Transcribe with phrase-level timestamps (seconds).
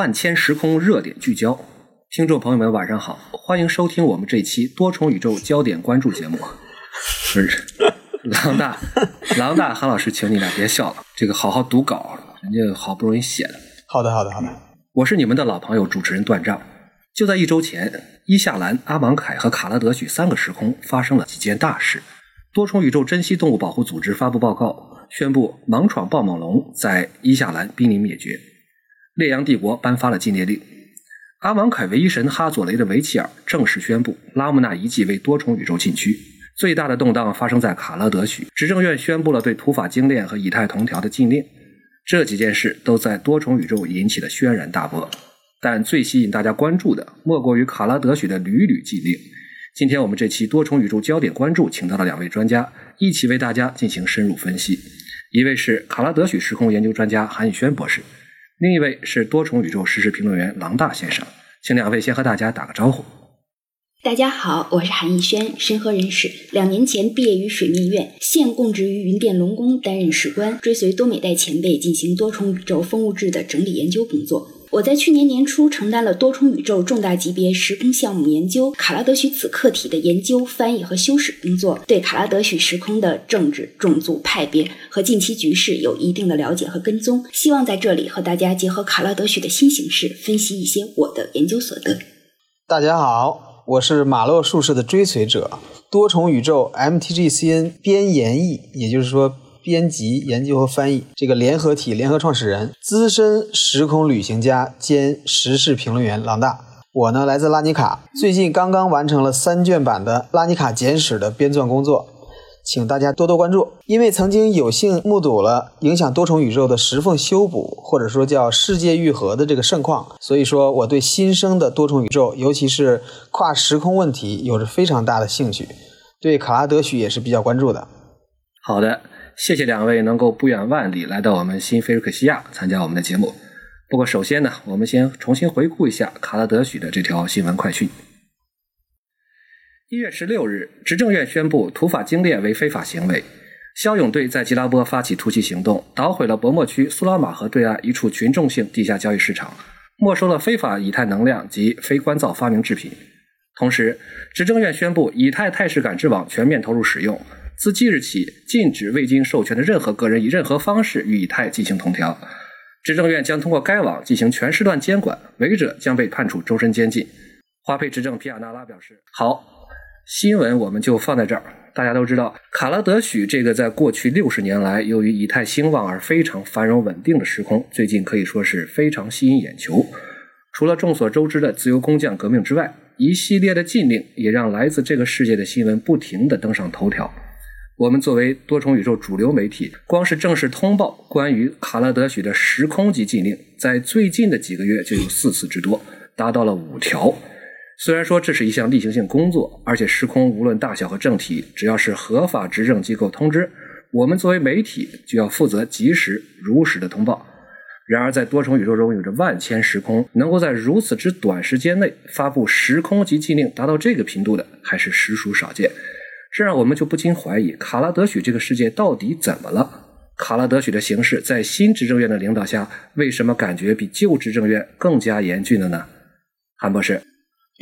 [0.00, 1.60] 万千时空热点聚焦，
[2.10, 6.38] 听众朋友们晚上好，欢迎收听我们这期多重宇宙焦点关注节目。
[6.38, 6.46] 不
[7.38, 7.66] 是，
[8.22, 8.78] 狼大，
[9.36, 13.50] 狼大，韩老师，请你俩别笑了，这个好好读稿，人家好不容易写的。
[13.88, 14.48] 好的，好的，好的。
[14.94, 16.62] 我是你们的老朋友主持人段丈。
[17.14, 22.02] 就在一周前，伊夏兰、阿芒凯和卡拉德许三个时空发生了几件大事。
[22.54, 28.40] 多重宇宙珍稀动物保护组织发布报告，宣布盲闯暴猛龙在伊夏兰濒临灭绝。
[29.20, 30.58] 烈阳帝国颁发了禁猎令。
[31.40, 36.18] 阿芒凯唯一神哈佐雷的维齐尔正式宣布拉姆纳遗迹为多重宇宙禁区。
[36.56, 41.44] 最大的动荡发生在卡拉德许，执政院宣布了对土法精炼和以太同条的禁令。
[42.06, 45.10] 这几件事都在多重宇宙引起了轩然大波。
[45.60, 49.14] 但最吸引大家关注的，莫过于卡拉德许的屡屡禁令。
[49.74, 54.78] 今天我们这期多重宇宙焦点关注，请到了两位专家，一起为大家进行深入分析。
[55.32, 58.00] 一位是卡拉德许时空研究专家韩宇轩博士。
[58.60, 61.26] 另一位是多重宇宙实时评论员郎大先生，
[61.62, 63.02] 请两位先和大家打个招呼。
[64.02, 74.46] 大家好，我是韩逸轩，深河人士，两年前毕业于水面院，现供职于云电龙宫担任史官，追随多美代前辈进行多重宇宙风物质的整理研究工作。
[74.70, 87.24] 我在去年年初承担了多重宇宙重大级别时空项目研究卡拉德许子课题的研究、翻译和修饰工作，对卡拉德许时空的政治、种族、派别和近期局势有一定的了解和跟踪。
[87.32, 91.98] 希望在这里和大家结合卡拉德许的新形势，分析一些我的研究所得。
[92.68, 95.50] 大家好，我是马洛术士的追随者，
[95.90, 99.34] 多重宇宙 MTGCN 编研译，也就是说。
[99.62, 106.60] 编辑、研究和翻译这个联合体联合创始人、资深时空旅行家兼时事评论员郎大。
[106.92, 112.08] 我呢来自拉尼卡，最近刚刚完成了三卷版的《拉尼卡简史》的编撰工作，
[112.64, 113.68] 请大家多多关注。
[113.86, 125.68] 因为曾经有幸目睹了影响多重宇宙的石缝修补，或者说叫世界愈合的这个盛况，所以说我对新生的多重宇宙，尤其是跨时空问题，有着非常大的兴趣。
[126.20, 127.86] 对卡拉德许也是比较关注的。
[128.64, 129.00] 好的。
[129.40, 133.34] 谢谢两位能够不远万里来到我们新菲尔克西亚参加我们的节目。
[133.88, 137.88] 不过，首先呢，我们先重新回顾一下卡拉德许的这条新闻快讯。
[139.88, 143.24] 一月十六日，执政院宣布土法精炼为非法行为。
[143.74, 149.54] 骁勇队在吉拉波发起突击行动，捣毁了博莫区苏拉马河对岸一处群众性地下交易市场，
[149.96, 152.92] 没收了非法以太能量及非关造发明制品。
[153.56, 153.98] 同时，
[154.34, 157.18] 执政院宣布以太态势感知网全面投入使用。
[157.60, 162.18] 自即日起，禁止未经授权的任何个人以任何方式与以太进行同调。
[162.82, 167.06] 执政院将通过该网进行全时段监管，违者将被判处终身监禁。
[167.62, 169.44] 花佩执政皮亚纳拉表示：“好，
[170.06, 171.42] 新闻我们就放在这儿。
[171.74, 179.84] 大家都知道，卡拉德许这个在过去六十年来由于以太兴旺而非常繁荣稳定的时空，最近可以说是非常吸引眼球。
[180.54, 187.12] 除了众所周知的自由工匠革命之外，一系列的禁令也让来自这个世界的新闻不停地登上头条。”
[187.80, 195.80] 我们作为多重宇宙主流媒体，光是正式通报关于卡拉德许的时空级禁令，在最近的几个月就有四次之多，
[196.14, 197.16] 达到了五条。
[197.78, 203.50] 虽然说这是一项例行性工作，而且时空无论大小和政体，只要是合法执政机构通知，
[203.92, 207.26] 我们作为媒体就要负责及时如实的通报。
[207.88, 215.70] 然而，在多重宇宙中有着万千时空，能够在如此之短时间内发布时空级禁令达到这个频度的，还是实属少见。
[216.30, 219.88] 这让我们就不禁怀疑，卡拉德许这个世界到底怎么了？
[220.16, 225.86] 卡拉德许的形势在新执政院的领导下，为什么感觉比旧执政院更加严峻了呢？
[226.56, 227.09] 韩博士。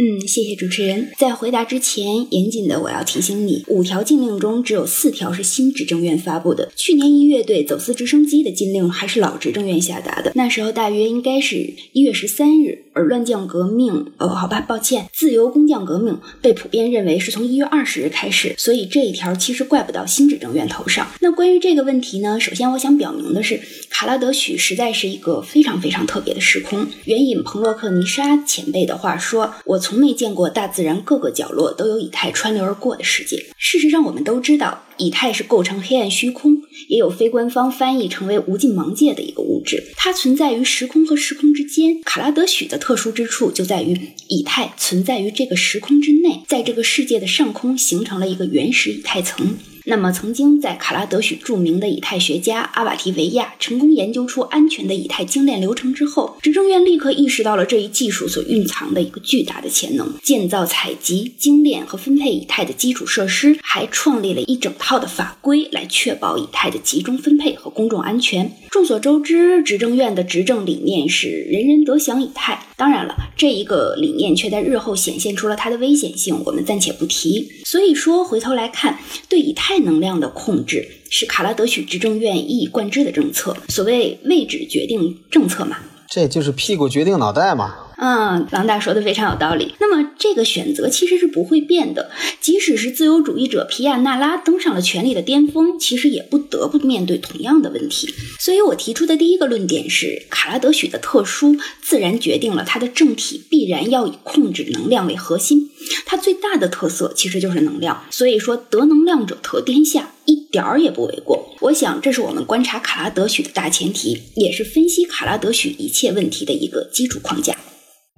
[0.01, 1.11] 嗯，谢谢主持人。
[1.19, 6.71] 在回答之前，严谨的我要提醒你，五条禁令中只有四条是新执政院发布的。
[6.77, 12.85] 去年一月对走私直升机的禁令还是老执政院下达的，那时候大约应该是一月十三日。
[12.95, 21.07] 而乱将革命，哦，好吧，抱歉，自由工匠革命被普遍认为是从一月二十日开始，所以这一条其实怪不到新执政院头上。
[21.21, 26.89] 那关于这个问题呢，首先我想表明的是，卡拉德许实在是一个非常非常特别的时空。
[27.05, 33.47] 援引彭洛克尼沙前辈的话说，我从从没见过大自然各个角落都有以太穿流而过的世界。
[33.57, 34.85] 事实上，我们都知道。
[34.99, 36.57] 以太是构成黑暗虚空，
[36.89, 42.03] 也有非官方翻译成为无尽盲界的一个物质，它存在于时空和时空之间。
[42.03, 43.97] 卡拉德许的特殊之处就在于，
[44.27, 49.57] 以太存在于这个时空之内，在这个世界的上空形成了一个原始以太层。
[49.91, 68.55] 那么，曾经在卡拉德许著名的以太学家阿瓦提维亚成功研究出安全的以太精炼流程之后，执政院立刻意识到了这一技术所蕴藏的一个巨大的潜能，建造采集、精炼和分配以太的基础设施，还创立了一整套的法规来确保以太的集中分配和公众安全。
[68.71, 72.67] 众所周知，执政院的执政理念是“人人得享以太”。
[72.77, 77.49] 当然了，这一个理念却在日后显现出了它的危险性，我们暂且不提。
[77.65, 78.99] 所以说，回头来看，
[79.29, 83.57] 对以太能量的控制是卡拉德许执政院一以贯之的政策。
[83.69, 85.79] 所谓位置决定政策嘛，
[86.09, 87.88] 这就是屁股决定脑袋嘛。
[88.01, 89.75] 嗯，郎大说的非常有道理。
[89.81, 98.15] 那么这个选择其实是不会变的，即使是自由主义者皮亚纳拉登上了权力的巅峰，其实也不得不面对同样的问题。
[98.39, 105.71] 所以我提出的第一个论点是，卡拉德许的特殊自然决定了他的政体必然要以控制能量为核心。
[106.07, 111.53] 它最大的特色其实就是能量，所以说得能量者得天下，一点儿也不为过。
[111.63, 117.57] 我想这是我们观察卡拉德许的大前提，也是分析卡拉德许一切问题的一个基础框架。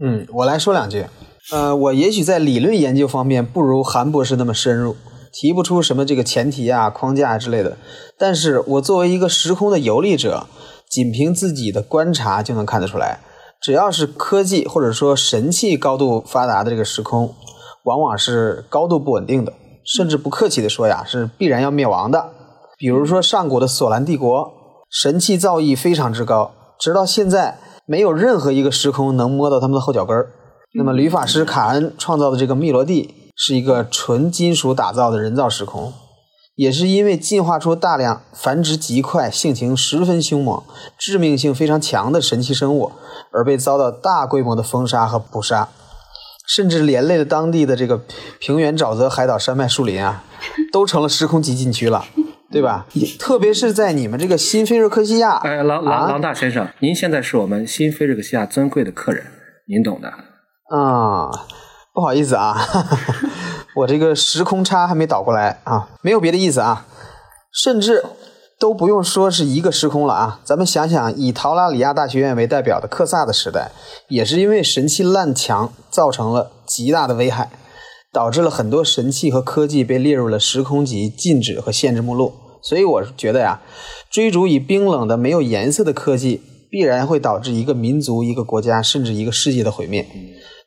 [0.02, 1.06] 嗯，我来说两句。
[1.52, 4.97] 呃，我也许在理论研究方面不如韩博士那么深入，
[5.32, 7.76] 提不出什么这个前提啊、框架之类的。
[8.19, 10.47] 但是我作为一个时空的游历者，
[10.88, 13.20] 仅凭自己的观察就能看得出来，
[13.61, 17.35] 只要是科技或者说神器高度发达的这个时空，
[17.85, 19.53] 往往是高度不稳定的，
[19.85, 22.31] 甚至不客气的说呀，是必然要灭亡的。
[22.79, 24.53] 比如说上古的索兰帝国，
[24.91, 27.58] 神器造诣非常之高，直到现在。
[27.90, 30.31] 没有任何一个时空能摸到他们的后脚跟儿。
[30.75, 35.92] 那么，旅法师卡恩创造的这个密罗蒂是一个纯金属打造的人造时空，
[36.54, 40.62] 也是因为进化出大量繁殖极快、性情十分凶猛、
[40.96, 42.92] 致命性非常强的神奇生物，
[43.32, 45.69] 而被遭到大规模的封杀和捕杀，
[46.46, 48.00] 甚至连累了当地的这个
[48.38, 50.22] 平原、沼泽、海岛、山脉、树林啊，
[50.72, 52.04] 都成了时空级禁区了。
[52.50, 52.87] 对吧？
[53.19, 59.25] 特别是在你们这个新菲瑞克西亚，哎，郎郎郎大先生，您现在是我们新菲瑞克西亚尊贵的客人，
[59.69, 60.08] 您懂的。
[60.76, 61.31] 啊，
[61.94, 62.56] 不好意思啊，
[63.76, 66.87] 我这个时空差还没倒过来啊，没有别的意思啊，
[67.52, 68.05] 甚至
[68.58, 70.41] 都不用说是一个时空了啊。
[70.44, 73.70] 咱们想想，以陶拉里亚大学院为代表的克萨的时代，
[74.08, 77.50] 也是因为神器烂墙，造成了极大的危害。
[78.12, 83.60] 导致了很多神器和科技被列入了时空级禁止和限制目录，所以我觉得呀，
[84.10, 90.06] 追逐以冰冷的没有颜色的科技，必然会导致一个民族、一个国家甚至一个世界的毁灭。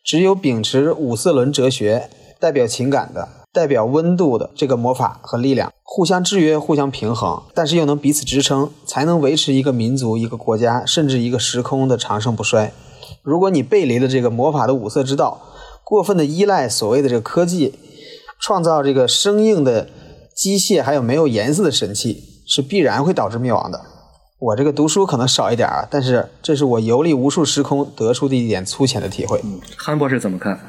[0.03, 2.09] 只有秉持五色轮哲学，
[2.39, 12.71] 代表情感的、代表温度的这个魔法和力量，互相制约、互相平衡，但是又能彼此支撑，才能维持一个民族、一个国家甚至一个时空的长盛不衰。
[13.21, 15.41] 如果你背离了这个魔法的五色之道，
[15.83, 17.73] 过分的依赖所谓的这个科技，
[18.39, 19.87] 创造这个生硬的
[20.35, 23.81] 机械，还有没有颜色的神器，是必然会导致灭亡的。
[24.39, 29.41] 我这个读书可能少一点啊，但是这是我游历无数时空得出的一点粗浅的体会。
[29.77, 30.59] 韩博士怎么看？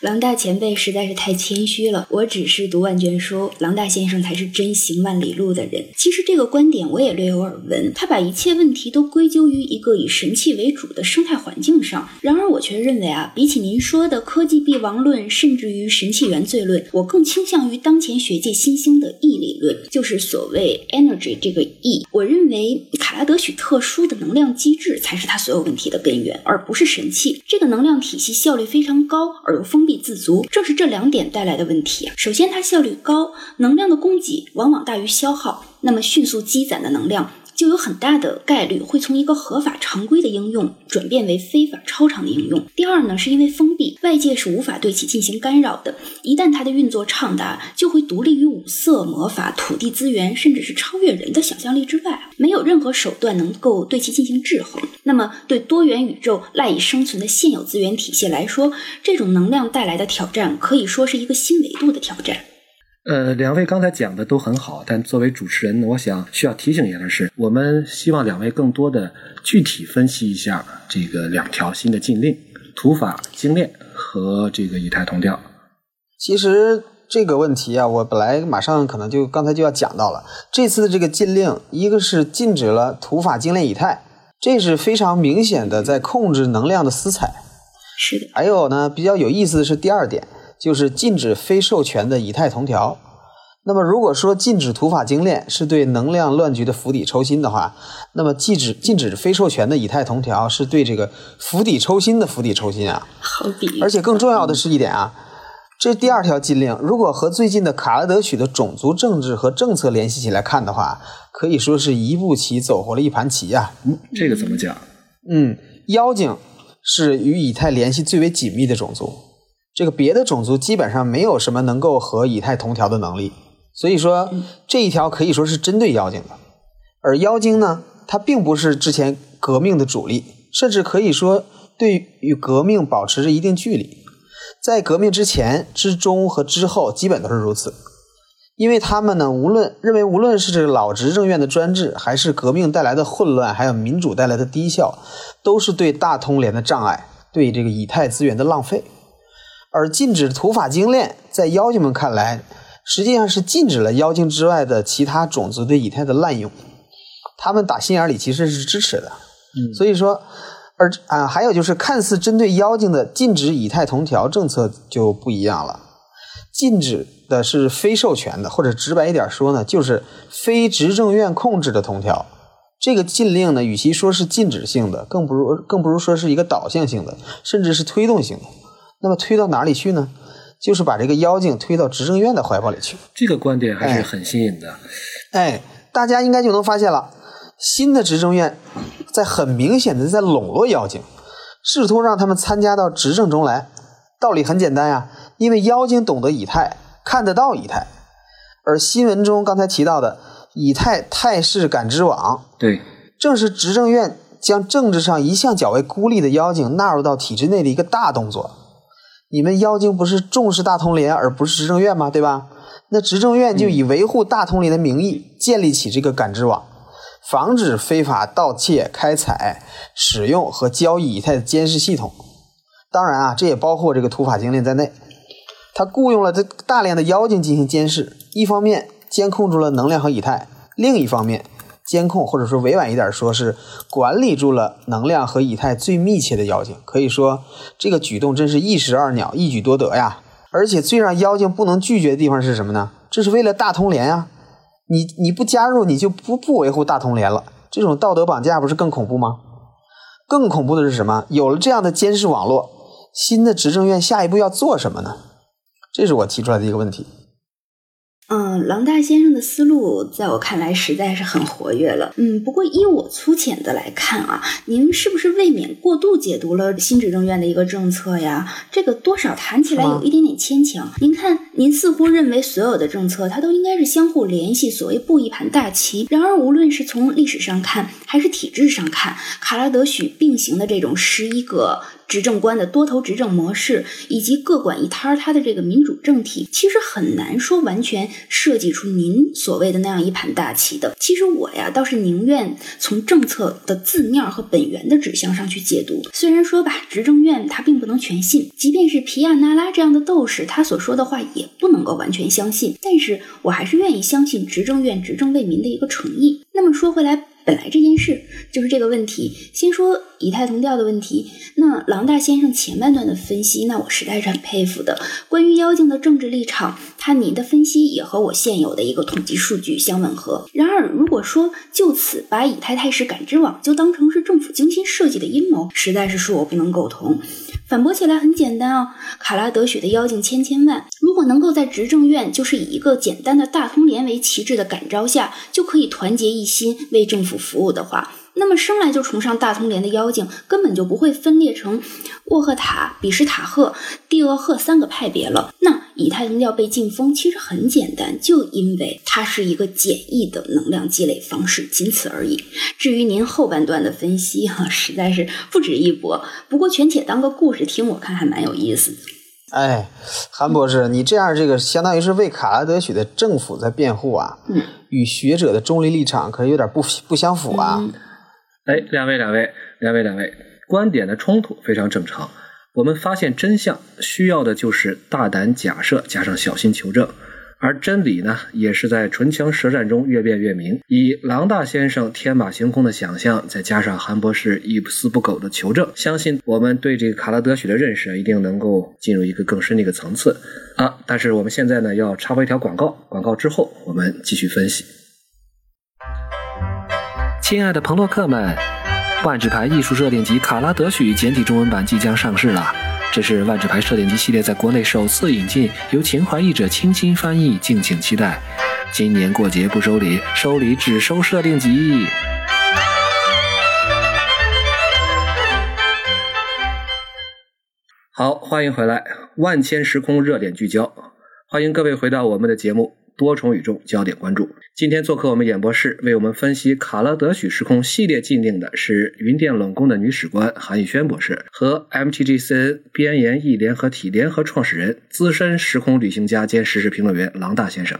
[0.00, 5.86] 郎大前辈实在是太谦虚了，我只是读万卷书，郎大先生才是真行万里路的人。
[5.96, 12.08] 其实这个观点我也略有耳闻，他把一切问题都归咎于一个以神器为主的生态环境上。
[12.20, 22.06] 然而我却认为啊，比起您说的科技必亡论，甚至于神器原罪论，我更倾向于当前学界新兴的 E 理论，就是所谓 energy 这个 E。
[22.12, 27.42] 我认为卡拉德许特殊的能量机制才是他所有问题的根源，而不是神器。
[27.48, 29.98] 这个能量体系效率非常高，而又丰封。
[30.02, 32.10] 自足，正是这两点带来的问题。
[32.16, 37.30] 首先，它效率高，能量的供给往往大于消耗，那么迅速积攒的能量。
[37.54, 42.64] 就有很大的概率会从一个合法常规的应用转变为非法超常的应用。
[42.76, 45.96] 第二呢，是因为封闭，外界是无法对其进行干扰的。
[46.22, 54.80] 一旦它的运作畅达，就会独立于五色魔法、土地资源，甚至是超越人的想象力之外，没有任何手段能够对其进行制衡。
[55.02, 62.44] 那么，对多元宇宙赖以生存的现有资源体系来说，这种能量带来的挑战可以说是一个新维度的挑战。
[63.08, 69.10] 呃，两位刚才讲的都很好，但作为主持人，我想需要提醒一下的是，我们希望两位更多的
[69.42, 72.36] 具体分析一下这个两条新的禁令：
[72.76, 75.40] 土法精炼和这个以太同调。
[76.18, 80.22] 其实这个问题啊，我本来马上可能就刚才就要讲到了。
[80.52, 84.02] 这次的这个禁令，一个是禁止了土法精炼以太，
[84.38, 87.32] 这是非常明显的在控制能量的私采。
[87.96, 88.26] 是的。
[88.34, 90.28] 还有呢，比较有意思的是第二点。
[90.60, 92.98] 就是禁止非授权的以太同条。
[93.64, 97.76] 那么，如果说禁止土法精炼是对能量乱局的釜底抽薪的话，
[98.14, 103.06] 那么禁止禁止非授权的以太同条是对这个釜底抽薪的釜底抽薪啊。
[103.20, 103.78] 好比。
[103.82, 105.12] 而且更重要的是一点啊，
[105.78, 113.72] 这第二条禁令，如果和最近的卡拉德许的种族政治和政策联系起来看的话，可以说是一步棋走活了一盘棋呀、
[114.14, 114.74] 这个怎么讲？
[115.30, 116.38] 嗯，妖精
[116.82, 119.12] 是与以太联系最为紧密的种族，
[119.78, 123.30] 这个别的种族基本上没有什么能够和以太同调的能力，
[123.72, 124.28] 所以说
[124.66, 126.34] 这一条可以说是针对妖精的。
[127.00, 131.44] 而妖精呢，它并不是之前革命的主力，甚至可以说
[131.78, 133.98] 对与革命保持着一定距离。
[134.60, 137.72] 在革命之前、之中和之后，基本都是如此。
[138.56, 144.98] 因为他们呢，无论认为无论是这个老执政院的专制，还是革命带来的混乱，还有民主带来的低效，
[145.44, 148.82] 都是对大通联的障碍，对这个以太资源的浪费。
[149.78, 152.42] 而禁止土法精炼，在妖精们看来，
[152.84, 156.50] 实际上是禁止了妖精之外的其他种族对以太的滥用。
[157.36, 159.12] 他们打心眼里其实是支持的。
[159.54, 160.20] 嗯所以说，
[160.76, 165.78] 而啊，还有就是看似针对妖精的禁止以太同调政策就不一样了，
[166.52, 172.26] 禁止的是非授权的，或者直白一点说呢，就是非执政院控制的同调。
[172.80, 178.42] 这个禁令呢，与其说是禁止性的，更不如更不如说是一个导向性的，甚至是推动性的。
[179.00, 180.08] 那么推到哪里去呢？
[180.60, 182.96] 就是把这个妖精推到执政院的怀抱里去。
[183.14, 184.74] 这个观点还是很新颖的。
[185.30, 185.62] 哎，
[185.92, 187.10] 大家应该就能发现了，
[187.56, 188.58] 新的执政院
[189.12, 191.00] 在很明显的在笼络妖精，
[191.62, 193.68] 试图让他们参加到执政中来。
[194.18, 197.86] 道理很简单呀，因为妖精懂得以太，看得到以太，
[198.64, 200.18] 而新闻中刚才提到的
[200.54, 202.82] 以太态势感知网，对，
[203.16, 208.50] 正是执政院将政治上一向较为孤立的妖精纳入到体制内的一个大动作。
[209.30, 212.08] 你们妖精不是重视大通联而不是执政院吗？
[212.08, 212.46] 对吧？
[212.90, 216.64] 那执政院就以维护大通联的名义建立起这个感知网，
[217.28, 219.62] 防止非法盗窃、开采、
[219.94, 222.10] 使用和交易以太的监视系统。
[222.90, 224.90] 当然啊，这也包括这个土法精炼在内。
[225.74, 231.44] 他雇佣了这大量的妖精进行监视，一方面监控住了能量和以太，另一方面
[231.88, 233.56] 监控或者说委婉一点说是
[233.88, 236.76] 管理住了能量和以太最密切的妖精。
[236.84, 237.42] 可以说
[237.78, 240.20] 这个举动真是一石二鸟，一举多得呀！
[240.50, 242.90] 而且最让妖精不能拒绝的地方是什么呢？
[243.10, 244.28] 这是为了大通联呀！
[244.90, 247.44] 你你不加入，你就不不维护大通联了。
[247.70, 249.36] 这种道德绑架不是更恐怖吗？
[250.26, 251.24] 更恐怖的是什么？
[251.30, 252.70] 有了这样的监视网络，
[253.14, 255.16] 新的执政院下一步要做什么呢？
[255.92, 257.06] 这是我提出来的一个问题。
[258.28, 262.12] 嗯，郎大先生的思路在我看来实在是很活跃了。
[262.16, 268.46] 嗯，不过依我粗浅的来看啊，您是不是未免过度解读了新执政院的一个政策呀？
[268.70, 270.92] 这个多少谈起来有一点点牵强。
[271.00, 276.06] 您看，您似乎认为所有的政策它都应该是相互联系，所谓布一盘大棋。
[276.10, 290.96] 然而，无论是从历史上看，还是体制上看，卡拉德许并行的这种十一个执政官的多头执政模式，以及各管一摊儿他的这个民主政体，其实很难说完全设计出您所谓的那样一盘大棋的。
[290.98, 296.02] 其实我呀，倒是宁愿从政策的字面和本源的指向上去解读。
[296.14, 302.74] 虽然说吧，执政院它并不能全信，即便是皮亚纳拉这样的斗士，他所说的话也不能够完全相信。
[302.80, 306.42] 但是我还是愿意相信执政院执政为民的一个诚意。
[306.54, 307.27] 那么说回来。
[307.48, 309.34] 本来这件事就是这个问题。
[309.54, 315.00] 先说以太同调的问题，那郎大先生前半段的分析，那我实在是很佩服的。
[315.30, 320.46] 关于妖精的政治立场，他您的分析也和我现有的一个统计数据相吻合。
[320.52, 327.18] 然而，如果说就此把以太态势感知网就当成是政府精心设计的阴谋，实在是恕我不能苟同。
[327.68, 341.82] 反驳起来很简单啊，卡拉德许的妖精千千万，如果能够在执政院就是以一个简单的大通联为旗帜的感召下，就可以团结一心为政府服务的话，那么生来就崇尚大通联的妖精根本就不会分裂成
[342.26, 343.74] 沃赫塔、比什塔赫、
[344.08, 345.52] 蒂厄赫三个派别了。
[345.60, 352.44] 那以太同调被禁封其实很简单，就因为它是一个简易的能量积累方式，仅此而已。
[352.78, 356.24] 至于您后半段的分析哈、 实在是不值一驳。
[356.48, 358.98] 不过全且当个故事听，我看还蛮有意思的。
[359.50, 359.90] 哎，
[360.30, 367.78] 韩博士，你这样这个相当于是为卡拉德许的政府在辩护啊，嗯，与学者的中立立场可是有点不不相符啊。
[367.80, 367.92] 嗯
[368.68, 370.34] 哎，两位，两位，两位，两位，
[370.66, 372.30] 观点的冲突非常正常。
[372.74, 377.08] 我们发现真相需要的就是大胆假设加上小心求证，
[377.60, 380.80] 而真理呢，也是在唇枪舌战中越辩越明。
[380.86, 390.36] 以郎大先生天马行空的想象，再加上韩博士一丝不苟的求证，相信我们对这个卡拉德许的认识一定能够进入一个更深的一个层次
[390.76, 390.98] 啊。
[391.06, 394.97] 但是我们现在呢，要插播一条广告，广告之后我们继续分析。
[397.48, 398.54] 亲爱的朋洛克们，
[399.24, 402.70] 万智牌艺术设定集《卡拉德许》简体中文版即将上市了。
[403.10, 408.38] 这是万智牌设定集系列在国内首次引进，由情怀译者倾心翻译，敬请期待。
[408.92, 412.06] 今年过节不收礼，收礼只收设定集。
[418.12, 419.02] 好，欢迎回来，
[419.38, 420.92] 万千时空热点聚焦，
[421.48, 424.46] 欢迎各位回到我们的节目《多重宇宙焦点关注》。
[424.74, 437.98] 今天做客我们演播室，为我们分析卡勒德许时空系列禁令的是云电冷宫的女史官韩宇轩博士和 MTGCN 边研译联合体联合创始人、资深时空旅行家兼时事评论员郎大先生。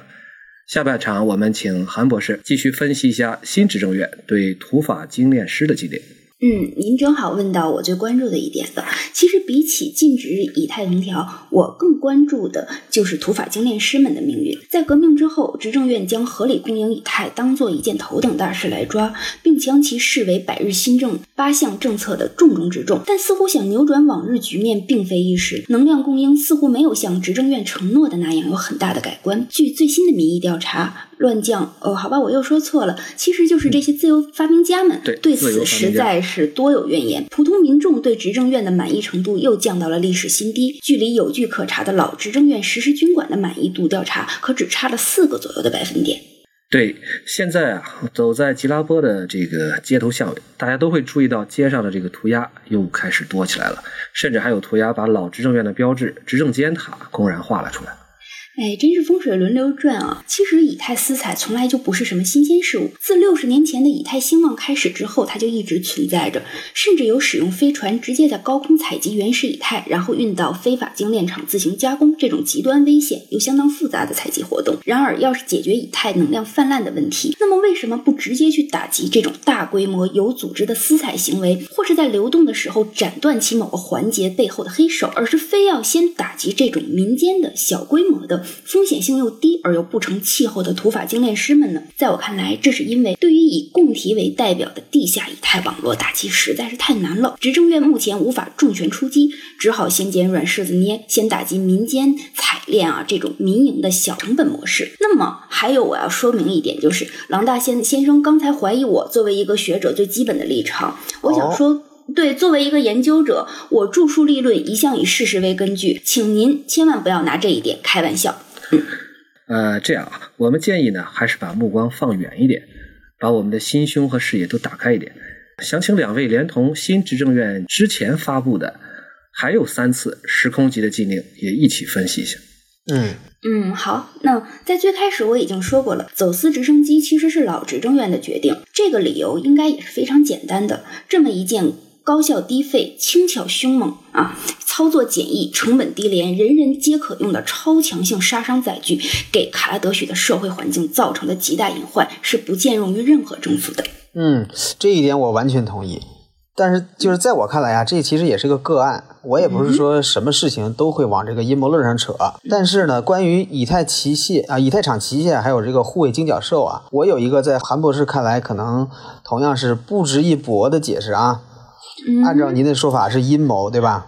[0.68, 6.00] 下半场我们请韩博士继续分析一下新执政院对土法精炼师的禁令。
[6.40, 8.84] 嗯，您正好问到我最关注的一点了。
[9.12, 14.56] 其实比起禁止以太同条，我更关注的就是土法精炼师们的命运。
[14.70, 23.00] 在革命之后，执政院将合理供应以太当做一件头等大事来抓，并将其视为百日新政八项政策的重中之重。
[23.04, 29.44] 但似乎想扭转往日局面并非易事，能量供应似乎没有像执政院承诺的那样有很大的改观。
[29.50, 37.24] 据最新的民意调查，乱降哦，好吧，我又说错了，其实就是这些自由发明家们对此实在是多有怨言。
[37.30, 46.20] 普通民众对执政院的满意程度又降到了历史新低，距离有据可查的老执政院实施军管的满意度调查可只差了四个左右的百分点。
[46.70, 46.96] 对，
[47.26, 47.82] 现在啊，
[48.12, 53.82] 走在吉拉波的这个街头巷尾，大家都会注意到街上的这个涂鸦又开始多起来了，
[54.12, 57.92] 甚至还有涂鸦把老执政院的标志“执政尖塔”公然画了出来。
[58.60, 60.24] 哎，真是风水轮流转啊！
[60.26, 66.42] 其实以太私采从来就不是什么新鲜事物，自六十年前的以太兴旺开始之后，它就一直存在着，
[66.74, 74.74] 甚至有使用飞船直接在高空采集原始以太，然后运到非法精炼厂自行加工这种极端危险又相当复杂的采集活动。
[74.84, 88.46] 然而，要是解决以太能量泛滥的问题，那么为什么不直接去打击这种大规模有组织的私采行为，或是在流动的时候斩断其某个环节背后的黑手，而是非要先打击这种民间的小规模的？
[88.64, 91.82] 风险性又低而又不成气候的土法精炼师们呢？
[91.96, 97.36] 在我看来，这是因为对于以供体为代表的地下以太网络打击实在是太难了。
[97.40, 104.92] 执政院目前无法重拳出击，只好先捡软柿子捏，先打击民间采炼啊这种民营的小成本模式。
[105.00, 111.82] 那么还有我要说明一点，就是郎大先先生刚才怀疑我作为一个学者最基本的立场，我想说。
[112.14, 118.40] 对，作为一个研究者，我著述立论一向以事实为根据，请您千万不要拿这一点开玩笑。
[119.46, 122.62] 呃，这样啊，我们建议呢，还是把目光放远一点，
[123.18, 125.12] 把我们的心胸和视野都打开一点。
[125.62, 128.78] 想请两位连同新执政院之前发布的
[129.32, 132.38] 还有三次时空级的禁令也一起分析一下。
[132.90, 140.84] 嗯嗯，好，那在最开始我已经说过了，走私直升机其实是老执政院的决定，这个理由应该也是非常简单的。
[141.08, 141.72] 这么一件
[142.08, 148.98] 高效低费、轻巧凶猛啊，操作简易、成本低廉、人人皆可用的超强性杀伤载具，
[149.30, 153.84] 给卡拉德许的社会环境造成的极大隐患，是不兼容于任何政府的。
[154.14, 156.00] 嗯，这一点我完全同意。
[156.56, 159.04] 但是就是在我看来啊，这其实也是个个案。
[159.22, 162.14] 我也不是说什么事情都会往这个阴谋论上扯。
[162.48, 168.88] 但是呢，关于以太奇械啊、以太厂奇械还有这个护卫金角兽啊，我有一个在韩博士看来可能
[169.22, 171.42] 同样是不值一驳的解释啊。
[172.06, 174.06] 嗯按照您的说法是阴谋，对吧？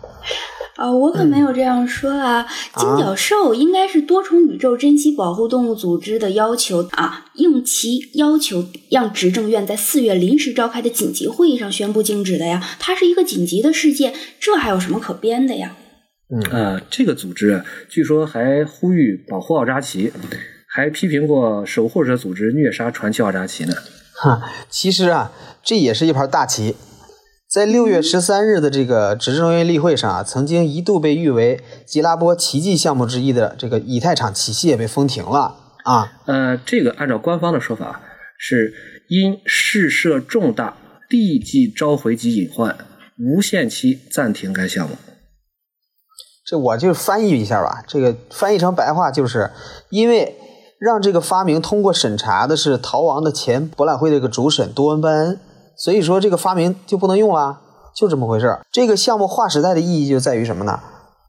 [0.77, 2.47] 啊、我可没有这样说啊！
[2.75, 12.67] 金角兽应该是多重宇宙珍稀保护动物组织的要求啊，应其要求让执政院在四月临时召开的紧急会议上宣布禁止的呀。
[12.79, 15.77] 它是一个紧急的事件，这还有什么可编的呀？
[16.33, 20.11] 嗯呃，这个组织据说还呼吁保护奥扎奇，
[20.67, 23.75] 还批评过守护者组织虐杀传奇奥扎奇呢。
[24.15, 25.31] 哈，其实啊，
[25.63, 26.75] 这也是一盘大棋。
[27.51, 36.13] 在六月十三日的这个执政院例会上啊，曾经一度被誉为吉拉波奇迹项目之一的这个以太厂奇蟹被封停了啊。
[36.27, 38.03] 呃，这个按照官方的说法
[38.39, 38.73] 是
[39.09, 40.77] 因试射重大，
[41.09, 42.79] 立即召回及隐患，
[43.19, 44.95] 无限期暂停该项目。
[46.47, 49.51] 这我就翻译一下吧，这个翻译成白话就是，
[49.89, 50.37] 因为
[50.79, 55.41] 让这个发明通过审查的是逃亡的前博览会的这个主审多恩班恩，
[55.81, 57.59] 所以说这个发明就不能用啦，
[57.97, 58.61] 就这么回事儿。
[58.71, 60.79] 这个项目划时代的意义就在于什么呢？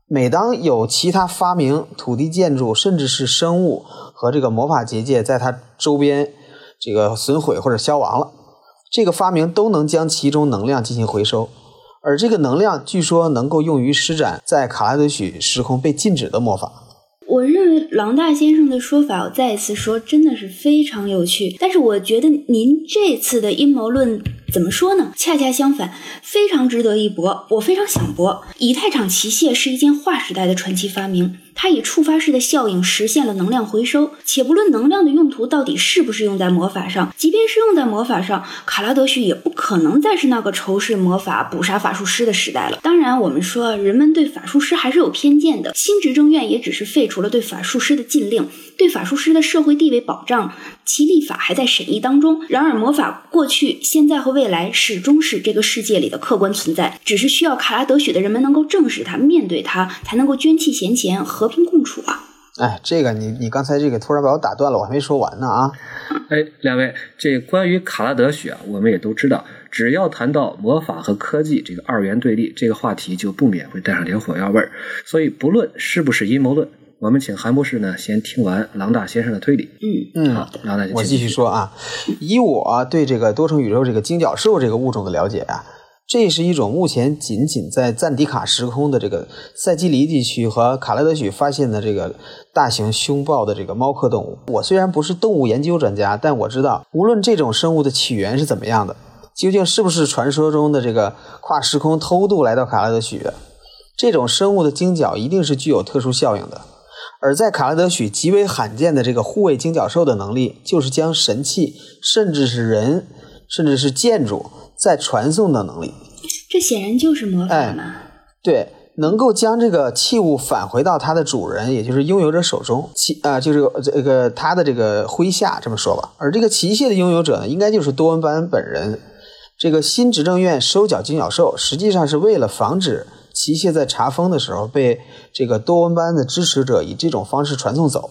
[0.09, 6.33] 每当有其他发明、土地建筑，甚至是生物和这个魔法结界在它周边
[6.77, 8.31] 这个损毁或者消亡了，
[8.91, 11.47] 这个发明都能将其中能量进行回收。
[12.03, 16.73] 而这个能量据说能够用于施展在卡拉德许时空被禁止的魔法。
[17.27, 21.55] 我认为郎大先生的说法，我再一次说，真的是非常有趣。
[21.57, 25.13] 但是我觉得您这次的阴谋论怎么说呢？
[25.15, 27.47] 恰恰相反，非常值得一搏。
[27.51, 28.43] 我非常想搏。
[28.57, 31.37] 以太场器械是一件划时代的传奇发明。
[31.62, 42.80] 它以触发式的效应实现了能量回收，且不论能量的用途到底是不是用在魔法上，即便是用在魔法上，卡拉德许也不可能再是那个仇视魔法、捕杀法术师的时代了。
[42.82, 50.52] 当然，我们说人们对法术师还是有偏见的，新执政院也只是废除了对法术师的禁令，对法术师的社会地位保障，
[50.84, 52.41] 其立法还在审议当中。
[52.50, 61.50] 然而，魔法过去、现在和未来始终是这个世界里的客观存在，只是需要卡拉德许的人们能够正视它、面对它，才能够捐弃闲钱和。
[61.51, 62.23] 和平共处啊！
[62.57, 65.71] 哎，这个你你刚才这个突然把我打断了，我还没说完呢啊！
[66.29, 74.71] 哎，两位，这关于卡拉德许啊，我们也都知道，只要谈到魔法和科技这个二元对立，这个话题就不免会带上点火药味儿。
[75.05, 79.69] 所以，不论是不是阴谋论，我们请韩博士呢先听完狼大先生的推理。
[80.15, 81.73] 嗯嗯，好，狼大，我继续说啊。
[82.19, 85.63] 以我对这个多重宇宙这个金角兽这个物种的了解啊。
[86.12, 92.13] 这是一种目前仅仅在赞迪卡时空的这个塞基里地区和卡拉德许发现的这个
[92.54, 94.38] 大型凶暴的这个猫科动物。
[94.47, 98.93] 我虽然不是动物研究专家，但我知道，无论这种生物的起源是怎么样的，
[99.34, 103.26] 究竟是不是传说中的这个跨时空偷渡来到卡拉德许，
[103.97, 106.60] 这种生物的精角一定是具有特殊效应的。
[107.21, 113.08] 而在卡拉德许极为罕见的这个护卫精角兽的能力，就是将神器，甚至是人，
[113.51, 114.45] 甚至是建筑。
[114.83, 115.93] 再传送的能力，
[116.49, 117.97] 这显然就是魔法嘛？
[118.41, 126.13] 对，能够将这个器物返回到它的主人，也就是拥有者手中，器啊，就是这个他的这个麾下，这么说吧。
[126.17, 128.99] 而这个奇械的拥有者呢，应该就是多恩班本人。
[129.55, 134.99] 这个新执政院收缴金角兽，实际上是为了防止奇械在查封的时候被
[135.31, 138.09] 这个多恩班的支持者以这种方式传送走。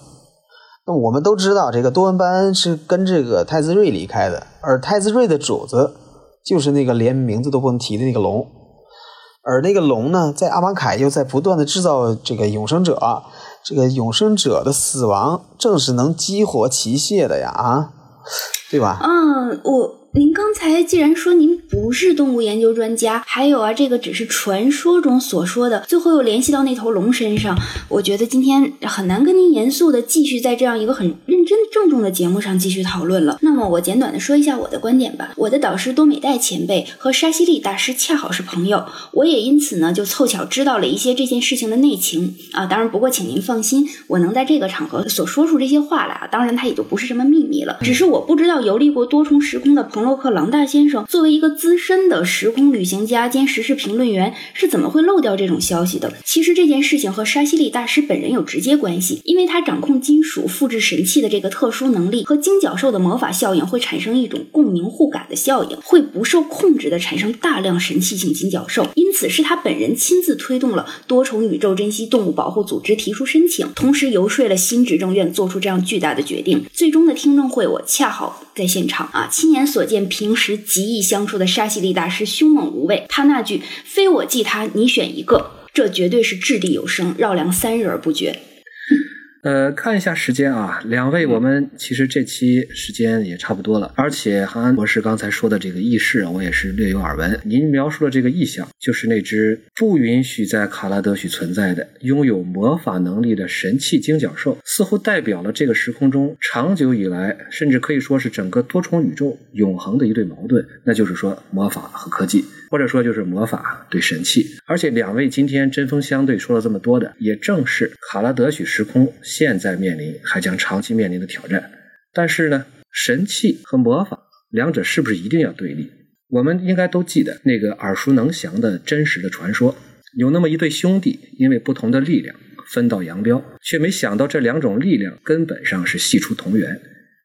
[0.86, 5.94] 那我们都知道，这个多恩班恩是跟这个太子瑞离开的，而太子瑞的主子。
[6.42, 8.46] 就是那个连名字都不能提的那个龙，
[9.42, 13.22] 而那个龙呢，在阿芒凯又在不断的制造这个永生者，
[13.62, 17.92] 这个永生者的死亡正是能激活奇械的呀，啊，
[18.70, 19.00] 对吧？
[19.02, 19.99] 嗯，我。
[20.12, 27.56] 您刚才既然说您不是动物研究专家，还有啊，这个只是传说中所说的，最后又联系到那头龙身上，
[27.88, 33.38] 我觉得今天很难跟您严肃的继续在这样一个很认真郑重的节目上继续讨论了。
[33.40, 35.32] 那么我简短的说一下我的观点吧。
[35.36, 42.66] 我的导师多美代前辈和沙西利大师恰好是朋友，我也因此呢就凑巧知道了一些这件事情的内情啊。
[42.66, 47.78] 当然，不过请您放心，我能在这个场合所说出这些话来啊，当然它也就不是什么秘密了。
[47.80, 50.00] 只是我不知道游历过多重时空的彭。
[50.00, 56.12] 洛克狼大先生作为一个资深的时空旅行家兼时事评论员，是怎么会漏掉这种消息的？
[56.24, 68.86] 其实这件事情和沙西利大师本人有直接关系，因为他掌控金属复制神器的这个特殊能力，和金角兽的魔法效应会产生一种共鸣互感的效应，会不受控制的产生大量神器性金角兽。
[68.94, 76.64] 因此是他本人亲自推动了多重宇宙珍稀动物保护组织提出申请，同时游说了新执政院做出这样巨大的决定。
[76.72, 79.80] 最终的听证会我恰好在现场啊，亲眼所。
[79.90, 88.38] 见平时极易相处的沙西利大师凶猛无畏，他那句“非我即他，你选一个”，这绝对是掷地有声，绕梁三日而不绝。
[89.42, 97.40] 呃，看一下时间啊，两位，我们其实这期时间也差不多了，而且韩安博士刚才说的这个意识，我也是略有耳闻。
[97.44, 112.44] 您描述的这个意象，就是那只不允许在卡拉德许存在的、拥有魔法能力的神器金角兽，似乎代表了这个时空中长久以来，甚至可以说是整个多重宇宙永恒的一对矛盾，那就是说魔法和科技。
[112.70, 121.70] 或者说就是魔法对神器，而且两位今天针锋相对说了这么多的，也正是卡拉德许时空现在面临还将长期面临的挑战。
[122.12, 124.18] 但是呢，神器和魔法
[124.50, 125.92] 两者是不是一定要对立？
[126.28, 129.76] 我们应该都记得那个耳熟能详的真实的传说，
[130.16, 132.34] 有那么一对兄弟，因为不同的力量
[132.72, 136.80] 分道扬镳，却没想到这两种力量根本上是系出同源。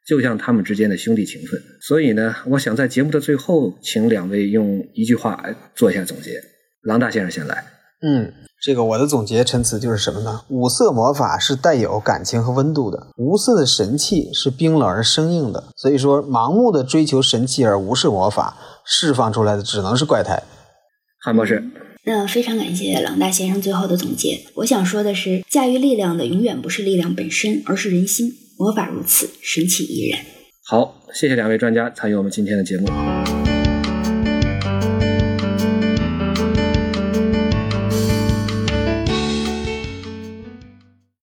[0.07, 6.43] 就像他们之间的兄弟情分，所以呢，我想在节目的最后，请两位用一句话做一下总结。
[6.83, 7.74] 郎大先生先来。
[8.05, 10.41] 嗯，这个我的总结陈词就是什么呢？
[10.49, 15.63] 五色魔法是带有感情和温度的，无色的神器是冰冷而生硬的。
[15.75, 20.43] 所以说，盲目的追求神器而无视魔法，释放出来的只能是怪胎。
[21.19, 21.63] 韩博士，
[22.05, 24.45] 那非常感谢朗大先生最后的总结。
[24.57, 28.31] 我想说的是，驾驭力量的永远不是力量本身，而是人心。
[28.59, 30.19] 魔法如此，神奇依然。
[30.67, 32.87] 好，谢谢两位专家参与我们今天的节目。